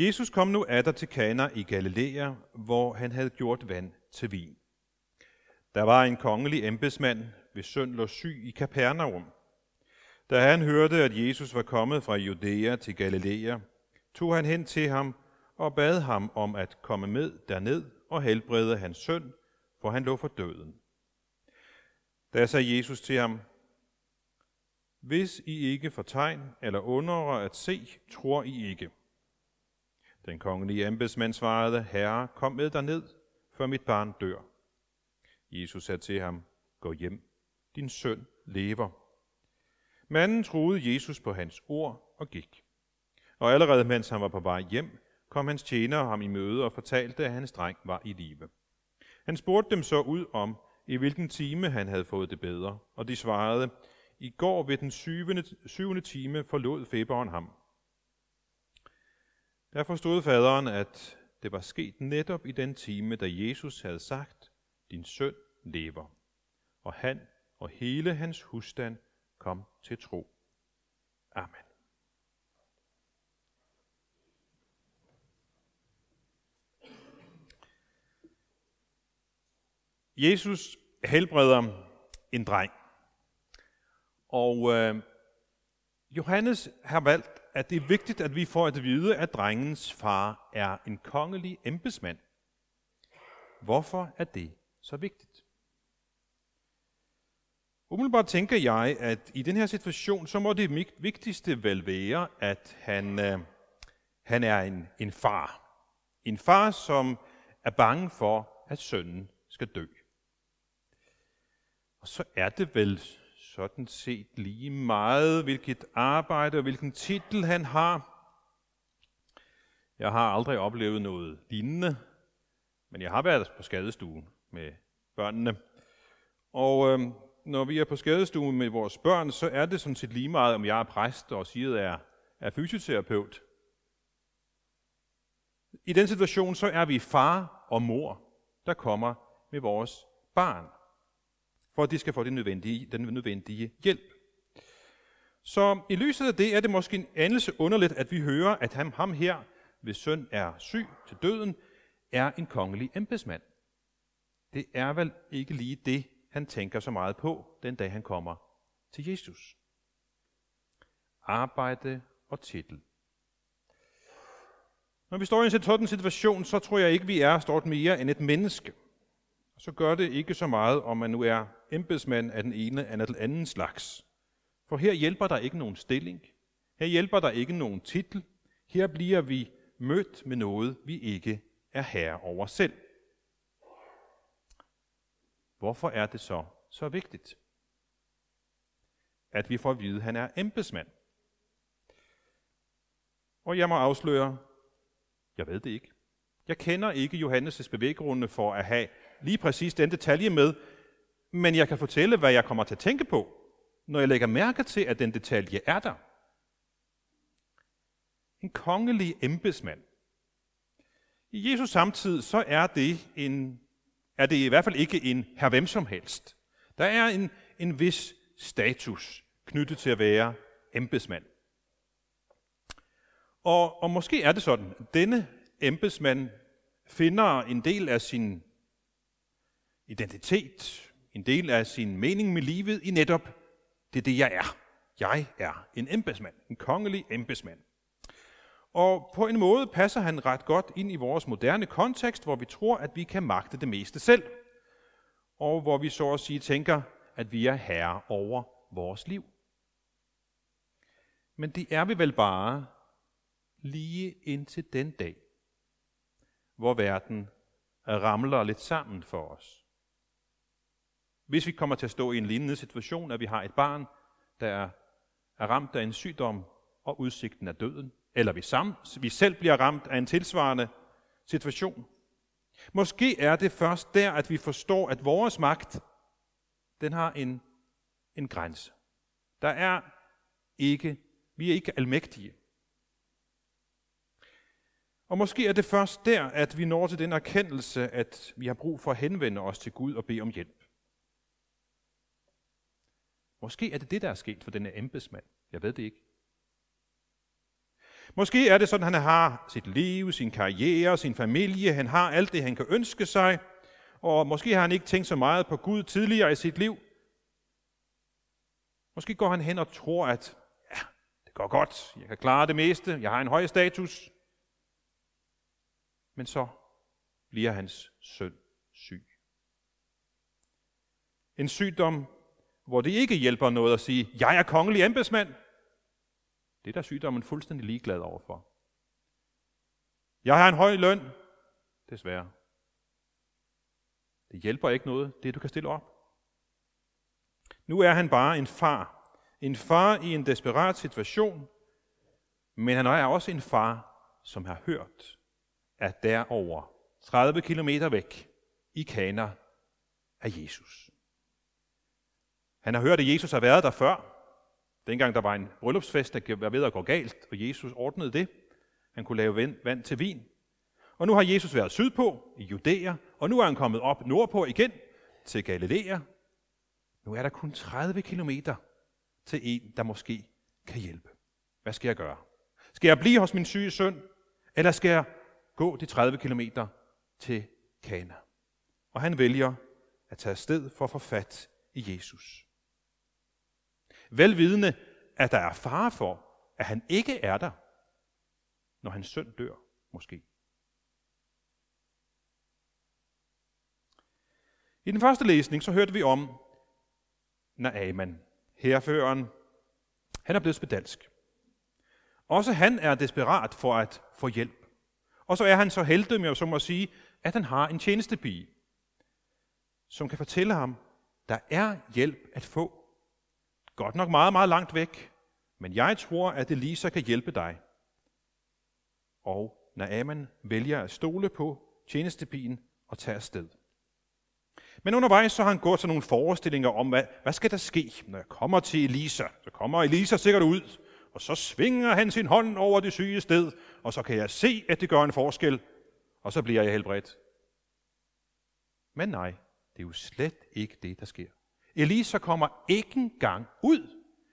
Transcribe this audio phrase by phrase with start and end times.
[0.00, 4.56] Jesus kom nu atter til Kana i Galilea, hvor han havde gjort vand til vin.
[5.74, 9.24] Der var en kongelig embedsmand, hvis søn lå syg i Kapernaum.
[10.30, 13.58] Da han hørte, at Jesus var kommet fra Judæa til Galilea,
[14.14, 15.14] tog han hen til ham
[15.56, 19.32] og bad ham om at komme med derned og helbrede hans søn,
[19.80, 20.74] for han lå for døden.
[22.34, 23.40] Da sagde Jesus til ham,
[25.00, 28.90] Hvis I ikke får tegn eller underer at se, tror I ikke.
[30.28, 33.02] Den kongelige embedsmand svarede, Herre, kom med derned,
[33.52, 34.38] før mit barn dør.
[35.52, 36.42] Jesus sagde til ham,
[36.80, 37.22] Gå hjem,
[37.76, 38.88] din søn lever.
[40.08, 42.64] Manden troede Jesus på hans ord og gik.
[43.38, 46.72] Og allerede mens han var på vej hjem, kom hans tjener ham i møde og
[46.72, 48.48] fortalte, at hans dreng var i live.
[49.24, 50.56] Han spurgte dem så ud om,
[50.86, 53.70] i hvilken time han havde fået det bedre, og de svarede,
[54.18, 57.50] i går ved den syvende, syvende time forlod feberen ham.
[59.72, 64.52] Der forstod faderen, at det var sket netop i den time, da Jesus havde sagt,
[64.90, 65.34] din søn
[65.64, 66.06] lever.
[66.84, 67.20] Og han
[67.58, 68.96] og hele hans husstand
[69.38, 70.30] kom til tro.
[71.32, 71.68] Amen.
[80.16, 81.62] Jesus helbreder
[82.32, 82.72] en dreng.
[84.28, 85.02] Og øh,
[86.10, 90.50] Johannes har valgt, at det er vigtigt, at vi får at vide, at drengens far
[90.52, 92.18] er en kongelig embedsmand.
[93.60, 95.44] Hvorfor er det så vigtigt?
[97.90, 102.76] Umiddelbart tænker jeg, at i den her situation, så må det vigtigste vel være, at
[102.80, 103.38] han, øh,
[104.24, 105.60] han er en, en far.
[106.24, 107.18] En far, som
[107.64, 109.86] er bange for, at sønnen skal dø.
[112.00, 113.02] Og så er det vel
[113.58, 118.14] sådan set lige meget, hvilket arbejde og hvilken titel han har.
[119.98, 121.96] Jeg har aldrig oplevet noget lignende,
[122.90, 124.72] men jeg har været på skadestuen med
[125.16, 125.56] børnene.
[126.52, 127.00] Og øh,
[127.44, 130.54] når vi er på skadestuen med vores børn, så er det sådan set lige meget,
[130.54, 131.98] om jeg er præst og siger, er,
[132.40, 133.42] er fysioterapeut.
[135.86, 138.20] I den situation, så er vi far og mor,
[138.66, 139.14] der kommer
[139.52, 140.77] med vores barn
[141.78, 144.12] for at de skal få den nødvendige, den nødvendige hjælp.
[145.44, 148.72] Så i lyset af det er det måske en anelse underligt, at vi hører, at
[148.72, 149.44] ham, ham her,
[149.82, 151.56] hvis søn er syg til døden,
[152.12, 153.42] er en kongelig embedsmand.
[154.52, 158.36] Det er vel ikke lige det, han tænker så meget på, den dag han kommer
[158.94, 159.56] til Jesus.
[161.22, 162.80] Arbejde og titel.
[165.10, 168.00] Når vi står i en sådan situation, så tror jeg ikke, vi er stort mere
[168.00, 168.72] end et menneske–
[169.58, 173.06] så gør det ikke så meget, om man nu er embedsmand af den ene eller
[173.06, 174.06] den anden slags.
[174.66, 176.26] For her hjælper der ikke nogen stilling.
[176.78, 178.24] Her hjælper der ikke nogen titel.
[178.66, 181.40] Her bliver vi mødt med noget, vi ikke
[181.72, 182.72] er herre over selv.
[185.58, 187.34] Hvorfor er det så så vigtigt?
[189.32, 190.88] At vi får at vide, at han er embedsmand.
[193.44, 194.38] Og jeg må afsløre,
[195.36, 195.90] jeg ved det ikke.
[196.48, 198.88] Jeg kender ikke Johannes' bevæggrunde for at have
[199.22, 200.54] lige præcis den detalje med,
[201.32, 203.34] men jeg kan fortælle, hvad jeg kommer til at tænke på,
[203.86, 205.94] når jeg lægger mærke til, at den detalje er der.
[208.42, 209.80] En kongelig embedsmand.
[211.32, 213.60] I Jesus samtid, så er det, en,
[214.18, 216.36] er det i hvert fald ikke en her hvem som helst.
[216.78, 220.34] Der er en, en vis status knyttet til at være
[220.74, 221.24] embedsmand.
[223.44, 225.28] Og, og måske er det sådan, at denne
[225.60, 226.30] embedsmand
[226.86, 228.42] finder en del af sin
[229.88, 233.28] identitet, en del af sin mening med livet i netop,
[233.92, 234.56] det er det, jeg er.
[235.00, 237.58] Jeg er en embedsmand, en kongelig embedsmand.
[238.72, 242.44] Og på en måde passer han ret godt ind i vores moderne kontekst, hvor vi
[242.44, 244.22] tror, at vi kan magte det meste selv.
[245.38, 246.82] Og hvor vi så at sige tænker,
[247.16, 248.42] at vi er herre over
[248.74, 249.24] vores liv.
[251.36, 252.66] Men det er vi vel bare
[253.58, 255.16] lige indtil den dag,
[256.56, 257.28] hvor verden
[257.88, 259.67] ramler lidt sammen for os.
[261.28, 263.86] Hvis vi kommer til at stå i en lignende situation, at vi har et barn,
[264.40, 264.70] der
[265.38, 266.44] er ramt af en sygdom
[266.84, 270.68] og udsigten af døden, eller vi, sammen, vi selv bliver ramt af en tilsvarende
[271.26, 271.86] situation.
[272.72, 275.80] Måske er det først der, at vi forstår, at vores magt,
[276.80, 277.40] den har en,
[278.16, 278.72] en grænse.
[279.42, 279.80] Der er
[280.58, 280.96] ikke,
[281.36, 282.34] vi er ikke almægtige.
[285.08, 288.54] Og måske er det først der, at vi når til den erkendelse, at vi har
[288.54, 290.64] brug for at henvende os til Gud og bede om hjælp.
[293.42, 295.24] Måske er det det, der er sket for denne embedsmand.
[295.52, 295.96] Jeg ved det ikke.
[298.14, 302.10] Måske er det sådan, at han har sit liv, sin karriere, sin familie, han har
[302.10, 303.38] alt det, han kan ønske sig,
[304.00, 306.76] og måske har han ikke tænkt så meget på Gud tidligere i sit liv.
[308.94, 310.36] Måske går han hen og tror, at
[310.74, 310.80] ja,
[311.24, 314.10] det går godt, jeg kan klare det meste, jeg har en høj status.
[316.16, 316.46] Men så
[317.30, 318.38] bliver hans søn
[318.72, 319.06] syg.
[321.36, 322.06] En sygdom,
[322.68, 325.28] hvor det ikke hjælper noget at sige, jeg er kongelig embedsmand.
[326.64, 328.46] Det er der sygdommen fuldstændig ligeglad overfor.
[330.24, 331.00] Jeg har en høj løn.
[331.90, 332.30] Desværre.
[334.30, 335.82] Det hjælper ikke noget, det du kan stille op.
[337.66, 339.14] Nu er han bare en far.
[339.40, 341.48] En far i en desperat situation,
[342.56, 343.72] men han er også en far,
[344.24, 345.18] som har hørt,
[345.78, 346.72] at derover
[347.02, 348.28] 30 kilometer væk
[348.74, 349.30] i Kana
[350.20, 350.87] er Jesus.
[352.68, 354.14] Han har hørt, at Jesus har været der før.
[354.86, 358.28] Dengang der var en bryllupsfest, der var ved at gå galt, og Jesus ordnede det.
[358.94, 360.22] Han kunne lave vand til vin.
[360.98, 364.44] Og nu har Jesus været sydpå, i Judæa, og nu er han kommet op nordpå
[364.44, 364.72] igen,
[365.24, 365.98] til Galilea.
[367.04, 368.54] Nu er der kun 30 kilometer
[369.26, 370.26] til en, der måske
[370.66, 371.08] kan hjælpe.
[371.62, 372.16] Hvad skal jeg gøre?
[372.72, 374.02] Skal jeg blive hos min syge søn,
[374.56, 375.04] eller skal jeg
[375.56, 376.66] gå de 30 kilometer
[377.20, 377.44] til
[377.82, 378.14] Kana?
[378.92, 379.54] Og han vælger
[380.10, 382.47] at tage afsted for at få fat i Jesus.
[384.10, 384.74] Velvidende,
[385.16, 386.24] at der er fare for,
[386.56, 387.50] at han ikke er der,
[388.82, 389.54] når hans søn dør,
[389.92, 390.22] måske.
[394.84, 396.28] I den første læsning så hørte vi om
[397.56, 398.20] Naaman,
[398.54, 399.26] herreføreren.
[400.22, 401.10] Han er blevet spedalsk.
[402.28, 404.66] Også han er desperat for at få hjælp.
[405.26, 406.88] Og så er han så heldig jeg som at sige,
[407.22, 408.48] at han har en tjenestepige,
[409.88, 410.76] som kan fortælle ham,
[411.28, 412.87] der er hjælp at få.
[413.78, 415.12] Godt nok meget, meget langt væk,
[415.58, 417.60] men jeg tror, at Elisa kan hjælpe dig.
[419.24, 423.48] Og Naaman vælger at stole på tjenestepigen og tage afsted.
[424.82, 427.92] Men undervejs så har han gået til nogle forestillinger om, hvad, hvad skal der ske,
[428.06, 429.24] når jeg kommer til Elisa?
[429.44, 430.78] Så kommer Elisa sikkert ud,
[431.14, 433.52] og så svinger han sin hånd over det syge sted,
[433.82, 435.60] og så kan jeg se, at det gør en forskel,
[436.22, 437.18] og så bliver jeg helbredt.
[438.96, 439.30] Men nej,
[439.76, 441.37] det er jo slet ikke det, der sker.
[441.78, 443.88] Elisa kommer ikke engang ud.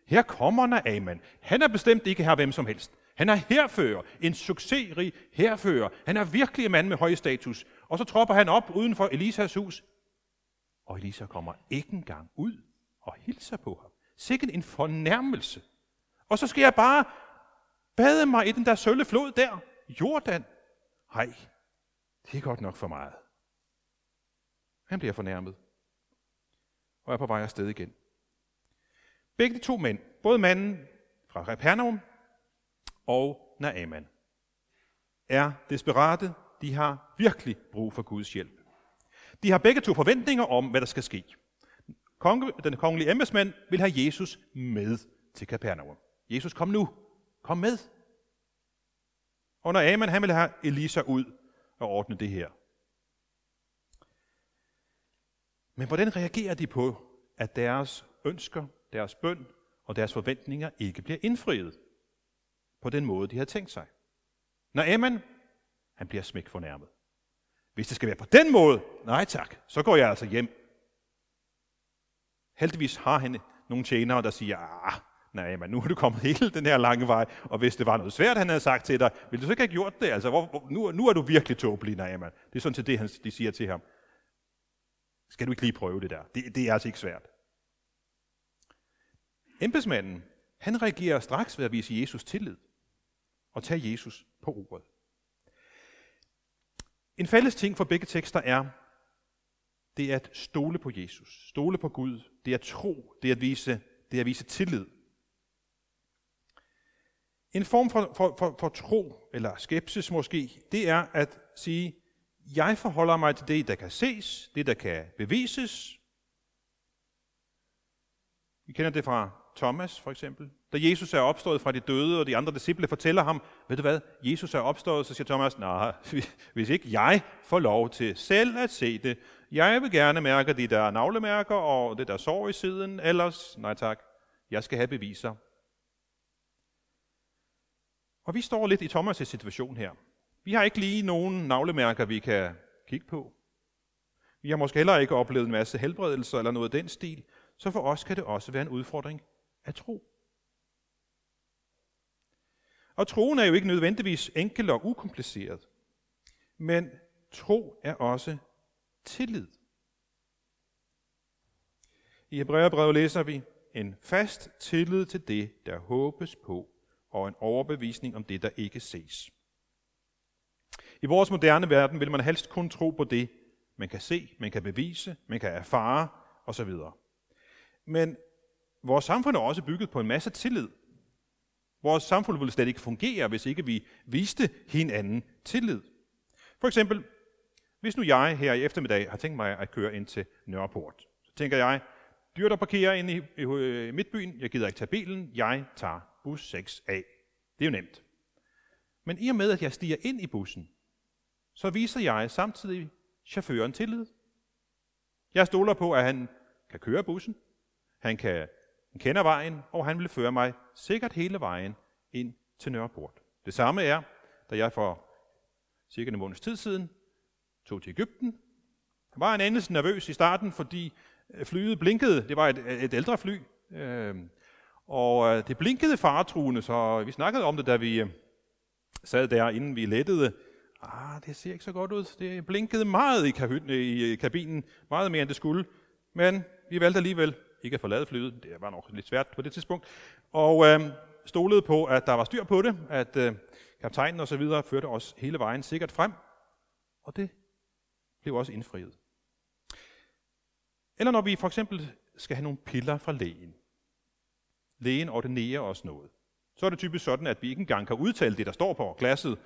[0.08, 1.22] Her kommer Naaman.
[1.42, 2.92] Han er bestemt ikke her hvem som helst.
[3.16, 5.90] Han er herfører, en succesrig herfører.
[6.06, 7.66] Han er virkelig en mand med høj status.
[7.90, 9.84] Og så tropper han op uden for Elisas hus.
[10.86, 12.62] Og Elisa kommer ikke engang ud
[13.02, 13.92] og hilser på ham.
[14.18, 15.62] Sikkert en fornærmelse.
[16.30, 17.06] Og så skal jeg bare
[17.96, 19.58] bade mig i den der sølle flod der.
[19.90, 20.46] Jordan.
[21.16, 21.34] Nej,
[22.32, 23.14] det er godt nok for meget.
[24.90, 25.56] Han bliver fornærmet
[27.06, 27.94] og er på vej afsted igen.
[29.38, 30.80] Begge de to mænd, både manden
[31.28, 32.00] fra Repernum
[33.08, 34.08] og Naaman,
[35.30, 36.34] er desperate.
[36.62, 38.62] De har virkelig brug for Guds hjælp.
[39.44, 41.24] De har begge to forventninger om, hvad der skal ske.
[42.20, 44.98] Konge, den kongelige embedsmand vil have Jesus med
[45.34, 45.98] til Kapernaum.
[46.30, 46.90] Jesus, kom nu.
[47.42, 47.78] Kom med.
[49.64, 51.26] Og når Aman han vil have Elisa ud
[51.80, 52.50] og ordne det her.
[55.76, 57.02] Men hvordan reagerer de på,
[57.38, 59.48] at deres ønsker, deres bøn
[59.86, 61.80] og deres forventninger ikke bliver indfriet
[62.82, 63.86] på den måde, de havde tænkt sig?
[64.74, 65.24] Når Aman,
[65.96, 66.88] han bliver smæk fornærmet.
[67.74, 70.48] Hvis det skal være på den måde, nej tak, så går jeg altså hjem.
[72.58, 73.38] Heldigvis har han
[73.70, 75.02] nogle tjenere, der siger, ah,
[75.34, 77.98] nej, men nu er du kommet hele den her lange vej, og hvis det var
[77.98, 80.08] noget svært, han havde sagt til dig, ville du så ikke have gjort det?
[80.08, 82.32] Altså, hvor, hvor, nu, nu er du virkelig tåbelig, nej, man.
[82.50, 83.82] Det er sådan til det, han, de siger til ham.
[85.36, 86.24] Skal du ikke lige prøve det der?
[86.24, 87.28] Det, det er altså ikke svært.
[89.62, 90.24] Embedsmanden,
[90.58, 92.58] han reagerer straks ved at vise Jesus tillid
[93.54, 94.86] og tage Jesus på ordet.
[97.18, 98.66] En fælles ting for begge tekster er,
[99.98, 103.36] det er at stole på Jesus, stole på Gud, det er at tro, det er
[103.36, 104.86] at vise, det er at vise tillid.
[107.52, 112.05] En form for, for, for, for tro, eller skepsis måske, det er at sige,
[112.56, 116.00] jeg forholder mig til det, der kan ses, det, der kan bevises.
[118.68, 120.50] Vi kender det fra Thomas for eksempel.
[120.74, 123.82] Da Jesus er opstået fra de døde, og de andre disciple fortæller ham, ved du
[123.82, 125.94] hvad, Jesus er opstået, så siger Thomas, nej,
[126.54, 129.20] hvis ikke jeg får lov til selv at se det,
[129.52, 133.74] jeg vil gerne mærke de der navlemærker og det der sår i siden, ellers, nej
[133.74, 134.00] tak,
[134.52, 135.36] jeg skal have beviser.
[138.26, 139.92] Og vi står lidt i Thomas' situation her.
[140.46, 142.56] Vi har ikke lige nogen navlemærker, vi kan
[142.88, 143.34] kigge på.
[144.42, 147.24] Vi har måske heller ikke oplevet en masse helbredelser eller noget af den stil,
[147.58, 149.22] så for os kan det også være en udfordring
[149.64, 150.04] at tro.
[152.96, 155.68] Og troen er jo ikke nødvendigvis enkel og ukompliceret.
[156.58, 156.90] Men
[157.32, 158.38] tro er også
[159.06, 159.48] tillid.
[162.30, 163.42] I Hebræerbrevet læser vi
[163.74, 166.70] en fast tillid til det, der håbes på,
[167.12, 169.32] og en overbevisning om det, der ikke ses.
[171.06, 173.30] I vores moderne verden vil man helst kun tro på det,
[173.78, 176.08] man kan se, man kan bevise, man kan erfare
[176.46, 176.70] osv.
[177.86, 178.18] Men
[178.84, 180.70] vores samfund er også bygget på en masse tillid.
[181.84, 185.82] Vores samfund ville slet ikke fungere, hvis ikke vi viste hinanden tillid.
[186.62, 187.04] For eksempel,
[187.82, 191.32] hvis nu jeg her i eftermiddag har tænkt mig at køre ind til Nørreport, så
[191.36, 191.82] tænker jeg,
[192.38, 193.42] dyrt at parkere ind i, i,
[193.88, 196.94] i midtbyen, jeg gider ikke tage bilen, jeg tager bus 6A.
[197.60, 198.04] Det er jo nemt.
[199.06, 200.70] Men i og med, at jeg stiger ind i bussen,
[201.56, 202.90] så viser jeg samtidig
[203.26, 204.06] chaufføren tillid.
[205.34, 206.30] Jeg stoler på, at han
[206.70, 207.36] kan køre bussen,
[208.02, 208.48] han, kan,
[208.92, 211.76] han kender vejen, og han vil føre mig sikkert hele vejen
[212.14, 213.20] ind til Nørreport.
[213.46, 214.02] Det samme er,
[214.50, 215.06] da jeg for
[215.90, 216.90] cirka en måneds tid siden
[217.66, 218.40] tog til Ægypten.
[219.16, 220.94] Jeg var en anelse nervøs i starten, fordi
[221.34, 222.28] øh, flyet blinkede.
[222.28, 223.40] Det var et, et ældre fly,
[223.72, 224.16] øh,
[224.88, 228.10] og øh, det blinkede faretruende, så vi snakkede om det, da vi øh,
[229.04, 230.34] sad der, inden vi lettede.
[230.94, 232.16] Ah, det ser ikke så godt ud.
[232.20, 233.34] Det blinkede meget i,
[233.74, 235.66] i øh, kabinen, meget mere end det skulle.
[236.14, 238.44] Men vi valgte alligevel ikke at forlade flyet.
[238.44, 239.86] Det var nok lidt svært på det tidspunkt.
[240.34, 240.82] Og øh,
[241.26, 243.36] stolede på, at der var styr på det, at øh,
[243.82, 246.12] kaptajnen og så videre førte os hele vejen sikkert frem.
[247.04, 247.30] Og det
[248.22, 248.98] blev også indfriet.
[250.98, 253.56] Eller når vi for eksempel skal have nogle piller fra lægen.
[254.80, 256.10] Lægen ordinerer os noget.
[256.58, 258.96] Så er det typisk sådan, at vi ikke engang kan udtale det, der står på
[259.00, 259.38] glasset,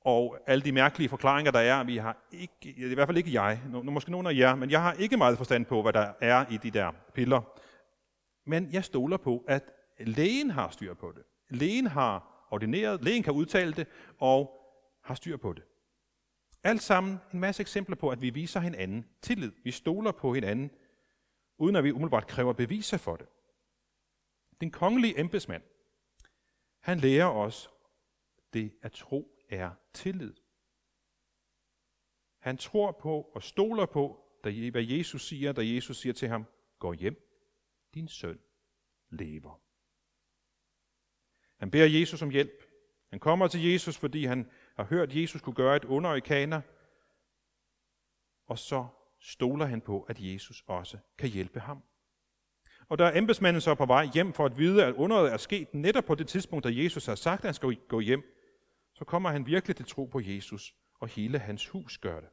[0.00, 3.60] og alle de mærkelige forklaringer, der er, vi har ikke, i hvert fald ikke jeg,
[3.68, 6.44] nu, måske nogen af jer, men jeg har ikke meget forstand på, hvad der er
[6.50, 7.42] i de der piller.
[8.46, 9.62] Men jeg stoler på, at
[9.98, 11.22] lægen har styr på det.
[11.50, 13.86] Lægen har ordineret, lægen kan udtale det,
[14.18, 14.60] og
[15.04, 15.62] har styr på det.
[16.64, 19.52] Alt sammen en masse eksempler på, at vi viser hinanden tillid.
[19.64, 20.70] Vi stoler på hinanden,
[21.58, 23.26] uden at vi umiddelbart kræver beviser for det.
[24.60, 25.62] Den kongelige embedsmand,
[26.80, 27.70] han lærer os
[28.52, 30.34] det at tro er tillid.
[32.38, 36.44] Han tror på og stoler på, hvad Jesus siger, da Jesus siger til ham,
[36.78, 37.16] gå hjem,
[37.94, 38.38] din søn
[39.10, 39.62] lever.
[41.56, 42.64] Han beder Jesus om hjælp.
[43.10, 46.20] Han kommer til Jesus, fordi han har hørt, at Jesus kunne gøre et under i
[46.20, 46.62] Kana,
[48.46, 48.86] og så
[49.18, 51.82] stoler han på, at Jesus også kan hjælpe ham.
[52.88, 55.74] Og der er embedsmanden så på vej hjem for at vide, at underet er sket
[55.74, 58.22] netop på det tidspunkt, da Jesus har sagt, at han skal gå hjem,
[59.00, 62.28] så kommer han virkelig til tro på Jesus, og hele hans hus gør det.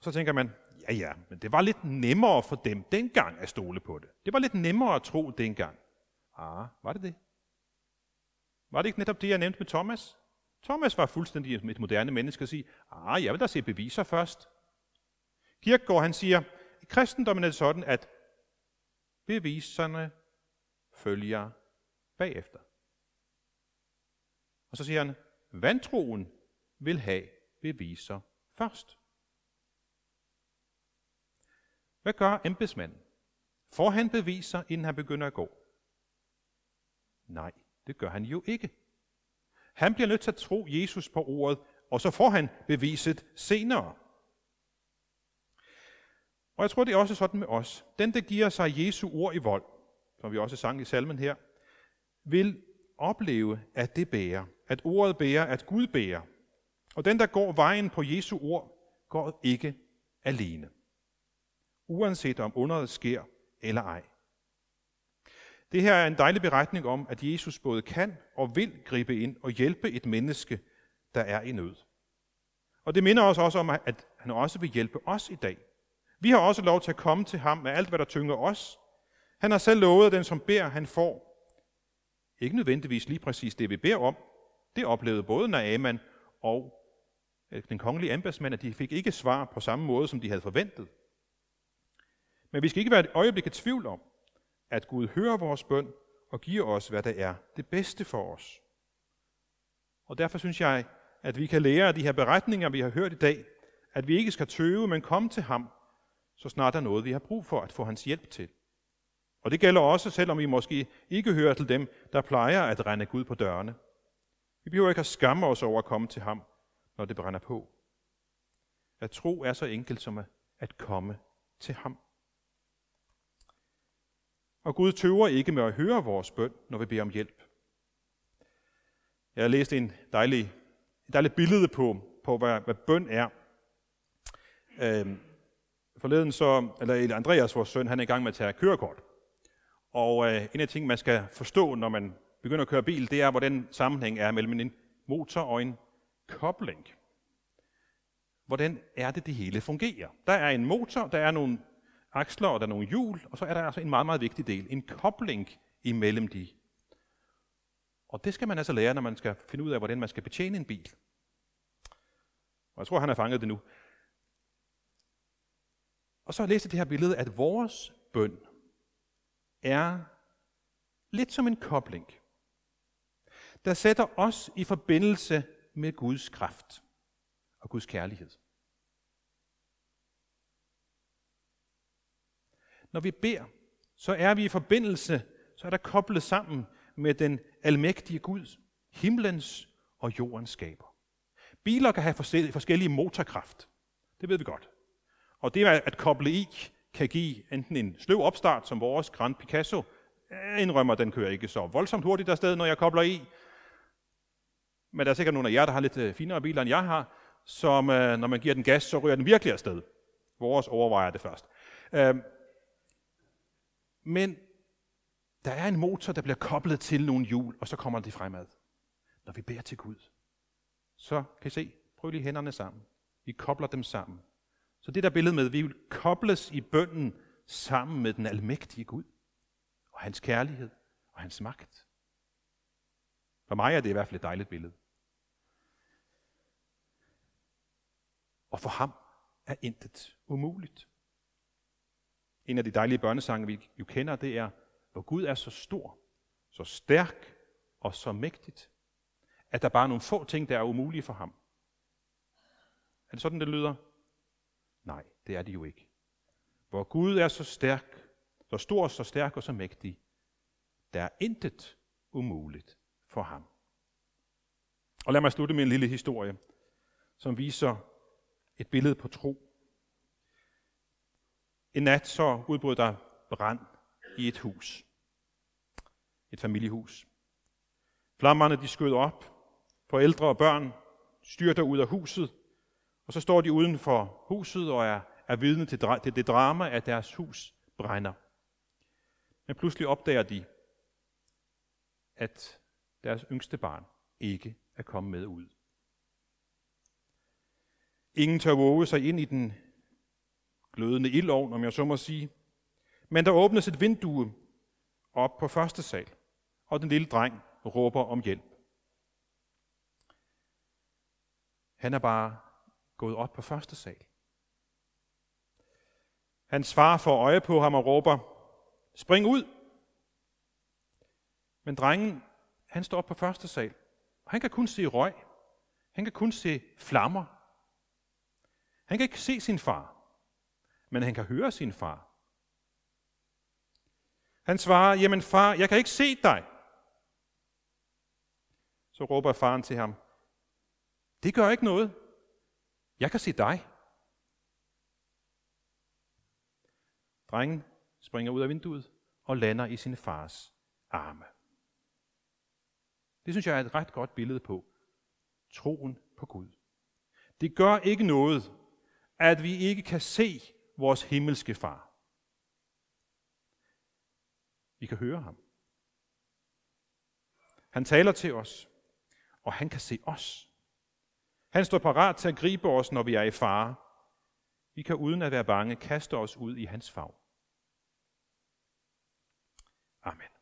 [0.00, 0.50] Så tænker man,
[0.88, 4.08] ja ja, men det var lidt nemmere for dem dengang at stole på det.
[4.24, 5.78] Det var lidt nemmere at tro dengang.
[6.36, 7.14] Ah, var det det?
[8.70, 10.18] Var det ikke netop det, jeg nævnte med Thomas?
[10.62, 14.48] Thomas var fuldstændig et moderne menneske og sige, ah, jeg vil da se beviser først.
[15.62, 16.42] Kirkegaard, han siger,
[16.82, 18.08] i kristendommen er det sådan, at
[19.26, 20.10] beviserne
[20.92, 21.50] følger
[22.18, 22.58] bagefter.
[24.76, 25.14] Og så siger han,
[25.52, 26.32] vantroen
[26.78, 27.28] vil have
[27.62, 28.20] beviser
[28.58, 28.98] først.
[32.02, 32.98] Hvad gør embedsmanden?
[33.72, 35.48] Får han beviser, inden han begynder at gå?
[37.26, 37.52] Nej,
[37.86, 38.70] det gør han jo ikke.
[39.74, 41.58] Han bliver nødt til at tro Jesus på ordet,
[41.90, 43.94] og så får han beviset senere.
[46.56, 47.84] Og jeg tror, det er også sådan med os.
[47.98, 49.64] Den, der giver sig Jesu ord i vold,
[50.20, 51.34] som vi også sang i salmen her,
[52.24, 52.62] vil
[52.98, 54.44] opleve, at det bærer.
[54.68, 56.20] At ordet bærer, at Gud bærer.
[56.94, 59.74] Og den, der går vejen på Jesu ord, går ikke
[60.24, 60.68] alene.
[61.88, 63.22] Uanset om underet sker
[63.60, 64.02] eller ej.
[65.72, 69.36] Det her er en dejlig beretning om, at Jesus både kan og vil gribe ind
[69.42, 70.60] og hjælpe et menneske,
[71.14, 71.74] der er i nød.
[72.84, 75.58] Og det minder os også om, at han også vil hjælpe os i dag.
[76.20, 78.78] Vi har også lov til at komme til ham med alt, hvad der tynger os.
[79.40, 81.25] Han har selv lovet, at den som beder, han får.
[82.40, 84.16] Ikke nødvendigvis lige præcis det, vi beder om.
[84.76, 86.00] Det oplevede både Naaman
[86.42, 86.86] og
[87.50, 90.40] øh, den kongelige embedsmand, at de fik ikke svar på samme måde, som de havde
[90.40, 90.88] forventet.
[92.50, 94.00] Men vi skal ikke være et øjeblik i tvivl om,
[94.70, 95.88] at Gud hører vores bøn
[96.30, 98.60] og giver os, hvad der er det bedste for os.
[100.06, 100.84] Og derfor synes jeg,
[101.22, 103.44] at vi kan lære af de her beretninger, vi har hørt i dag,
[103.94, 105.68] at vi ikke skal tøve, men komme til ham,
[106.36, 108.48] så snart der er noget, vi har brug for at få hans hjælp til.
[109.46, 113.06] Og det gælder også, selvom vi måske ikke hører til dem, der plejer at rende
[113.06, 113.74] Gud på dørene.
[114.64, 116.42] Vi behøver ikke at skamme os over at komme til ham,
[116.98, 117.68] når det brænder på.
[119.00, 120.20] At tro er så enkelt som
[120.58, 121.18] at komme
[121.60, 121.98] til ham.
[124.64, 127.42] Og Gud tøver ikke med at høre vores bøn, når vi beder om hjælp.
[129.36, 130.40] Jeg har læst en dejlig,
[131.08, 133.28] et dejligt billede på, på hvad, hvad bøn er.
[134.82, 135.20] Øhm,
[135.96, 139.05] forleden så, eller Andreas, vores søn, han er i gang med at tage kørekort.
[139.96, 143.10] Og øh, en af de ting, man skal forstå, når man begynder at køre bil,
[143.10, 144.72] det er, hvordan sammenhæng er mellem en
[145.06, 145.78] motor og en
[146.28, 146.86] kobling.
[148.46, 150.08] Hvordan er det, det hele fungerer?
[150.26, 151.58] Der er en motor, der er nogle
[152.12, 154.46] aksler, og der er nogle hjul, og så er der altså en meget, meget vigtig
[154.46, 155.48] del, en kobling
[155.84, 156.48] imellem de.
[158.08, 160.22] Og det skal man altså lære, når man skal finde ud af, hvordan man skal
[160.22, 160.90] betjene en bil.
[162.74, 163.60] Og jeg tror, han har fanget det nu.
[166.26, 168.38] Og så læste det her billede, at vores bøn
[169.62, 170.04] er
[171.10, 172.06] lidt som en kobling,
[173.64, 175.44] der sætter os i forbindelse
[175.74, 176.82] med Guds kraft
[177.60, 178.30] og Guds kærlighed.
[182.92, 183.44] Når vi beder,
[183.96, 185.22] så er vi i forbindelse,
[185.56, 188.58] så er der koblet sammen med den almægtige Gud,
[188.90, 190.94] himlens og jordens skaber.
[191.64, 192.14] Biler kan have
[192.52, 193.68] forskellige motorkraft.
[194.20, 194.70] Det ved vi godt.
[195.40, 196.48] Og det at koble i
[196.96, 199.84] kan give enten en sløv opstart, som vores Grand Picasso.
[200.30, 203.22] Jeg indrømmer, den kører ikke så voldsomt hurtigt afsted, når jeg kobler i.
[204.92, 206.82] Men der er sikkert nogle af jer, der har lidt øh, finere biler, end jeg
[206.82, 207.12] har,
[207.44, 209.82] som øh, når man giver den gas, så ryger den virkelig afsted.
[210.40, 211.46] Vores overvejer det først.
[211.92, 212.22] Øhm,
[214.04, 214.36] men
[215.44, 218.46] der er en motor, der bliver koblet til nogle hjul, og så kommer det fremad.
[219.26, 219.96] Når vi beder til Gud,
[220.96, 222.82] så kan I se, prøv lige hænderne sammen.
[223.24, 224.20] Vi kobler dem sammen.
[224.86, 228.84] Så det der billede med, at vi vil kobles i bønden sammen med den almægtige
[228.84, 229.04] Gud,
[229.92, 230.70] og hans kærlighed
[231.12, 231.86] og hans magt.
[233.48, 234.72] For mig er det i hvert fald et dejligt billede.
[238.50, 238.92] Og for ham
[239.46, 240.88] er intet umuligt.
[242.44, 244.50] En af de dejlige børnesange, vi jo kender, det er,
[244.92, 245.98] hvor Gud er så stor,
[246.50, 247.36] så stærk
[247.80, 248.70] og så mægtigt,
[249.50, 251.34] at der bare er nogle få ting, der er umulige for ham.
[253.08, 253.74] Er det sådan, det lyder?
[254.86, 255.88] Nej, det er det jo ikke.
[256.68, 258.08] Hvor Gud er så stærk,
[258.50, 259.98] så stor, så stærk og så mægtig,
[260.92, 261.78] der er intet
[262.12, 263.44] umuligt for ham.
[265.06, 266.36] Og lad mig slutte med en lille historie,
[267.18, 267.76] som viser
[268.58, 269.52] et billede på tro.
[271.74, 272.94] En nat så udbrød der
[273.30, 273.60] brand
[274.18, 274.84] i et hus.
[276.30, 277.06] Et familiehus.
[278.20, 279.24] Flammerne de skød op.
[279.90, 280.72] Forældre og børn
[281.22, 282.32] styrter ud af huset.
[283.06, 286.70] Og så står de uden for huset og er, er vidne til, til det drama,
[286.70, 288.12] at deres hus brænder.
[289.46, 290.44] Men pludselig opdager de,
[292.16, 292.58] at
[293.04, 293.84] deres yngste barn
[294.20, 295.46] ikke er kommet med ud.
[298.14, 299.54] Ingen tør våge sig ind i den
[300.72, 302.30] glødende ildovn, om jeg så må sige.
[303.08, 304.34] Men der åbnes et vindue
[305.12, 306.10] op på første sal,
[306.66, 308.42] og den lille dreng råber om hjælp.
[311.76, 312.45] Han er bare
[312.96, 314.04] gået op på første sal.
[316.46, 318.18] Hans far får øje på ham og råber,
[318.94, 319.44] spring ud!
[321.64, 322.22] Men drengen,
[322.66, 323.74] han står op på første sal,
[324.24, 325.14] og han kan kun se røg.
[325.92, 327.24] Han kan kun se flammer.
[328.84, 329.96] Han kan ikke se sin far,
[330.90, 332.08] men han kan høre sin far.
[334.42, 336.44] Han svarer, jamen far, jeg kan ikke se dig.
[338.92, 339.94] Så råber faren til ham,
[341.22, 342.05] det gør ikke noget.
[343.00, 343.66] Jeg kan se dig.
[347.28, 347.64] Drengen
[348.00, 348.92] springer ud af vinduet
[349.24, 350.54] og lander i sin fars
[350.90, 351.24] arme.
[353.26, 354.64] Det synes jeg er et ret godt billede på
[355.50, 356.48] troen på Gud.
[357.40, 358.52] Det gør ikke noget,
[359.18, 360.40] at vi ikke kan se
[360.76, 361.92] vores himmelske far.
[364.78, 365.38] Vi kan høre ham.
[367.70, 368.68] Han taler til os,
[369.42, 370.45] og han kan se os.
[371.56, 373.74] Han står parat til at gribe os, når vi er i fare.
[374.74, 377.14] Vi kan uden at være bange kaste os ud i hans favn.
[380.02, 380.35] Amen.